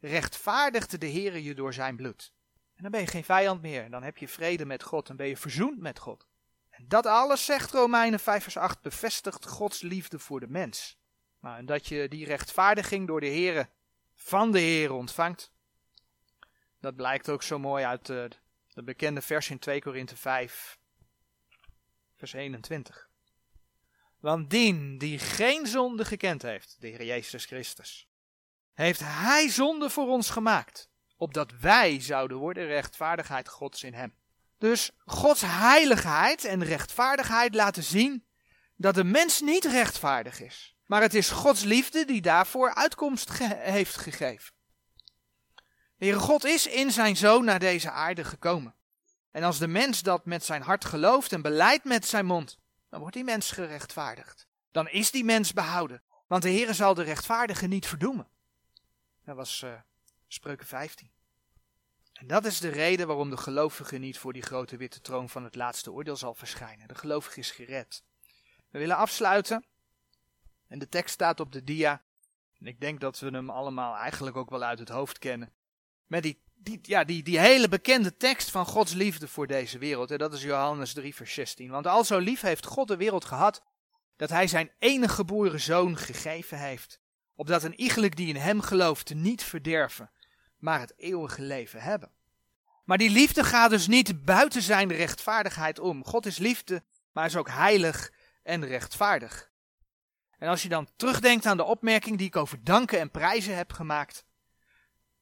Rechtvaardigde 0.00 0.98
de 0.98 1.10
Heere 1.10 1.42
je 1.42 1.54
door 1.54 1.74
zijn 1.74 1.96
bloed. 1.96 2.32
En 2.74 2.82
dan 2.82 2.90
ben 2.90 3.00
je 3.00 3.06
geen 3.06 3.24
vijand 3.24 3.62
meer. 3.62 3.90
Dan 3.90 4.02
heb 4.02 4.16
je 4.16 4.28
vrede 4.28 4.64
met 4.64 4.82
God. 4.82 5.06
Dan 5.06 5.16
ben 5.16 5.26
je 5.26 5.36
verzoend 5.36 5.80
met 5.80 5.98
God. 5.98 6.26
En 6.70 6.84
dat 6.88 7.06
alles, 7.06 7.44
zegt 7.44 7.70
Romeinen 7.70 8.20
5 8.20 8.42
vers 8.42 8.56
8, 8.56 8.80
bevestigt 8.80 9.46
Gods 9.46 9.80
liefde 9.80 10.18
voor 10.18 10.40
de 10.40 10.48
mens. 10.48 10.98
Maar 11.44 11.58
en 11.58 11.66
dat 11.66 11.86
je 11.86 12.08
die 12.08 12.26
rechtvaardiging 12.26 13.06
door 13.06 13.20
de 13.20 13.28
Here, 13.28 13.68
van 14.14 14.52
de 14.52 14.58
Heer 14.58 14.92
ontvangt. 14.92 15.52
Dat 16.80 16.96
blijkt 16.96 17.28
ook 17.28 17.42
zo 17.42 17.58
mooi 17.58 17.84
uit 17.84 18.06
de, 18.06 18.30
de 18.68 18.82
bekende 18.82 19.22
vers 19.22 19.50
in 19.50 19.58
2 19.58 19.80
Korinthe 19.80 20.16
5, 20.16 20.78
vers 22.14 22.32
21. 22.32 23.08
Want 24.20 24.50
dien 24.50 24.98
die 24.98 25.18
geen 25.18 25.66
zonde 25.66 26.04
gekend 26.04 26.42
heeft, 26.42 26.76
de 26.80 26.88
Heer 26.88 27.04
Jezus 27.04 27.44
Christus, 27.44 28.08
heeft 28.72 29.00
Hij 29.00 29.48
zonde 29.48 29.90
voor 29.90 30.08
ons 30.08 30.30
gemaakt, 30.30 30.90
opdat 31.16 31.52
wij 31.60 32.00
zouden 32.00 32.36
worden 32.36 32.66
rechtvaardigheid 32.66 33.48
Gods 33.48 33.82
in 33.82 33.94
Hem. 33.94 34.14
Dus 34.58 34.90
Gods 35.04 35.42
heiligheid 35.44 36.44
en 36.44 36.64
rechtvaardigheid 36.64 37.54
laten 37.54 37.82
zien 37.82 38.26
dat 38.76 38.94
de 38.94 39.04
mens 39.04 39.40
niet 39.40 39.64
rechtvaardig 39.64 40.40
is. 40.40 40.73
Maar 40.86 41.02
het 41.02 41.14
is 41.14 41.30
Gods 41.30 41.62
liefde 41.62 42.04
die 42.04 42.20
daarvoor 42.20 42.74
uitkomst 42.74 43.30
heeft 43.38 43.96
gegeven. 43.96 44.52
De 45.96 46.04
Heere 46.04 46.18
God 46.18 46.44
is 46.44 46.66
in 46.66 46.90
zijn 46.90 47.16
Zoon 47.16 47.44
naar 47.44 47.58
deze 47.58 47.90
aarde 47.90 48.24
gekomen. 48.24 48.74
En 49.30 49.42
als 49.42 49.58
de 49.58 49.66
mens 49.66 50.02
dat 50.02 50.24
met 50.24 50.44
zijn 50.44 50.62
hart 50.62 50.84
gelooft 50.84 51.32
en 51.32 51.42
beleidt 51.42 51.84
met 51.84 52.06
zijn 52.06 52.26
mond, 52.26 52.58
dan 52.88 53.00
wordt 53.00 53.14
die 53.14 53.24
mens 53.24 53.50
gerechtvaardigd. 53.50 54.46
Dan 54.70 54.88
is 54.88 55.10
die 55.10 55.24
mens 55.24 55.52
behouden. 55.52 56.02
Want 56.26 56.42
de 56.42 56.50
Heere 56.50 56.72
zal 56.72 56.94
de 56.94 57.02
rechtvaardige 57.02 57.66
niet 57.66 57.86
verdoemen. 57.86 58.28
Dat 59.24 59.36
was 59.36 59.62
uh, 59.64 59.72
Spreuken 60.28 60.66
15. 60.66 61.10
En 62.12 62.26
dat 62.26 62.44
is 62.44 62.60
de 62.60 62.68
reden 62.68 63.06
waarom 63.06 63.30
de 63.30 63.36
gelovige 63.36 63.98
niet 63.98 64.18
voor 64.18 64.32
die 64.32 64.42
grote 64.42 64.76
witte 64.76 65.00
troon 65.00 65.28
van 65.28 65.44
het 65.44 65.54
laatste 65.54 65.92
oordeel 65.92 66.16
zal 66.16 66.34
verschijnen. 66.34 66.88
De 66.88 66.94
gelovige 66.94 67.40
is 67.40 67.50
gered. 67.50 68.02
We 68.70 68.78
willen 68.78 68.96
afsluiten. 68.96 69.64
En 70.68 70.78
de 70.78 70.88
tekst 70.88 71.14
staat 71.14 71.40
op 71.40 71.52
de 71.52 71.64
dia. 71.64 72.02
En 72.58 72.66
ik 72.66 72.80
denk 72.80 73.00
dat 73.00 73.18
we 73.18 73.30
hem 73.30 73.50
allemaal 73.50 73.96
eigenlijk 73.96 74.36
ook 74.36 74.50
wel 74.50 74.62
uit 74.62 74.78
het 74.78 74.88
hoofd 74.88 75.18
kennen. 75.18 75.52
Met 76.06 76.22
die, 76.22 76.42
die, 76.54 76.78
ja, 76.82 77.04
die, 77.04 77.22
die 77.22 77.38
hele 77.38 77.68
bekende 77.68 78.16
tekst 78.16 78.50
van 78.50 78.66
Gods 78.66 78.92
liefde 78.92 79.28
voor 79.28 79.46
deze 79.46 79.78
wereld. 79.78 80.10
En 80.10 80.18
dat 80.18 80.32
is 80.32 80.42
Johannes 80.42 80.92
3, 80.92 81.14
vers 81.14 81.34
16. 81.34 81.70
Want 81.70 81.86
al 81.86 82.04
zo 82.04 82.18
lief 82.18 82.40
heeft 82.40 82.66
God 82.66 82.88
de 82.88 82.96
wereld 82.96 83.24
gehad. 83.24 83.62
dat 84.16 84.30
hij 84.30 84.46
zijn 84.46 84.70
enige 84.78 85.14
geboren 85.14 85.60
zoon 85.60 85.96
gegeven 85.96 86.58
heeft. 86.58 87.00
Opdat 87.34 87.62
een 87.62 87.80
iegelijk 87.80 88.16
die 88.16 88.28
in 88.28 88.36
hem 88.36 88.60
gelooft 88.60 89.14
niet 89.14 89.42
verderven 89.42 90.10
maar 90.64 90.80
het 90.80 90.92
eeuwige 90.96 91.42
leven 91.42 91.80
hebben. 91.80 92.10
Maar 92.84 92.98
die 92.98 93.10
liefde 93.10 93.44
gaat 93.44 93.70
dus 93.70 93.86
niet 93.86 94.24
buiten 94.24 94.62
zijn 94.62 94.92
rechtvaardigheid 94.92 95.78
om. 95.78 96.04
God 96.04 96.26
is 96.26 96.38
liefde, 96.38 96.82
maar 97.12 97.26
is 97.26 97.36
ook 97.36 97.48
heilig 97.48 98.12
en 98.42 98.66
rechtvaardig. 98.66 99.50
En 100.44 100.50
als 100.50 100.62
je 100.62 100.68
dan 100.68 100.88
terugdenkt 100.96 101.46
aan 101.46 101.56
de 101.56 101.64
opmerking 101.64 102.18
die 102.18 102.26
ik 102.26 102.36
over 102.36 102.64
danken 102.64 103.00
en 103.00 103.10
prijzen 103.10 103.56
heb 103.56 103.72
gemaakt, 103.72 104.24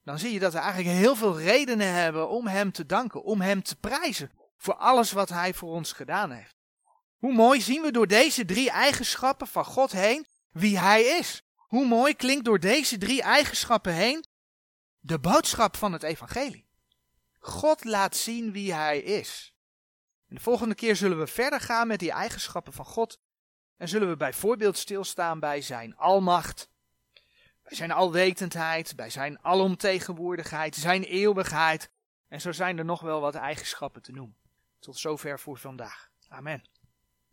dan 0.04 0.18
zie 0.18 0.32
je 0.32 0.38
dat 0.38 0.52
we 0.52 0.58
eigenlijk 0.58 0.96
heel 0.96 1.16
veel 1.16 1.40
redenen 1.40 1.92
hebben 1.94 2.28
om 2.28 2.46
Hem 2.46 2.72
te 2.72 2.86
danken, 2.86 3.22
om 3.22 3.40
Hem 3.40 3.62
te 3.62 3.76
prijzen 3.76 4.30
voor 4.56 4.74
alles 4.74 5.12
wat 5.12 5.28
Hij 5.28 5.54
voor 5.54 5.70
ons 5.70 5.92
gedaan 5.92 6.30
heeft. 6.30 6.56
Hoe 7.18 7.32
mooi 7.32 7.60
zien 7.60 7.82
we 7.82 7.90
door 7.90 8.06
deze 8.06 8.44
drie 8.44 8.70
eigenschappen 8.70 9.46
van 9.46 9.64
God 9.64 9.92
heen 9.92 10.26
wie 10.52 10.78
Hij 10.78 11.02
is. 11.02 11.42
Hoe 11.56 11.86
mooi 11.86 12.14
klinkt 12.14 12.44
door 12.44 12.60
deze 12.60 12.98
drie 12.98 13.22
eigenschappen 13.22 13.92
heen 13.92 14.24
de 15.00 15.18
boodschap 15.18 15.76
van 15.76 15.92
het 15.92 16.02
evangelie. 16.02 16.66
God 17.38 17.84
laat 17.84 18.16
zien 18.16 18.52
wie 18.52 18.74
hij 18.74 18.98
is. 18.98 19.54
En 20.28 20.34
de 20.34 20.40
volgende 20.40 20.74
keer 20.74 20.96
zullen 20.96 21.18
we 21.18 21.26
verder 21.26 21.60
gaan 21.60 21.86
met 21.86 21.98
die 21.98 22.12
eigenschappen 22.12 22.72
van 22.72 22.84
God. 22.84 23.20
En 23.76 23.88
zullen 23.88 24.08
we 24.08 24.16
bijvoorbeeld 24.16 24.76
stilstaan 24.76 25.40
bij 25.40 25.60
zijn 25.60 25.96
almacht, 25.96 26.70
bij 27.62 27.76
zijn 27.76 27.90
alwetendheid, 27.90 28.96
bij 28.96 29.10
zijn 29.10 29.38
alomtegenwoordigheid, 29.42 30.74
zijn 30.76 31.02
eeuwigheid. 31.02 31.90
En 32.28 32.40
zo 32.40 32.52
zijn 32.52 32.78
er 32.78 32.84
nog 32.84 33.00
wel 33.00 33.20
wat 33.20 33.34
eigenschappen 33.34 34.02
te 34.02 34.12
noemen. 34.12 34.36
Tot 34.78 34.98
zover 34.98 35.40
voor 35.40 35.58
vandaag. 35.58 36.10
Amen. 36.28 36.71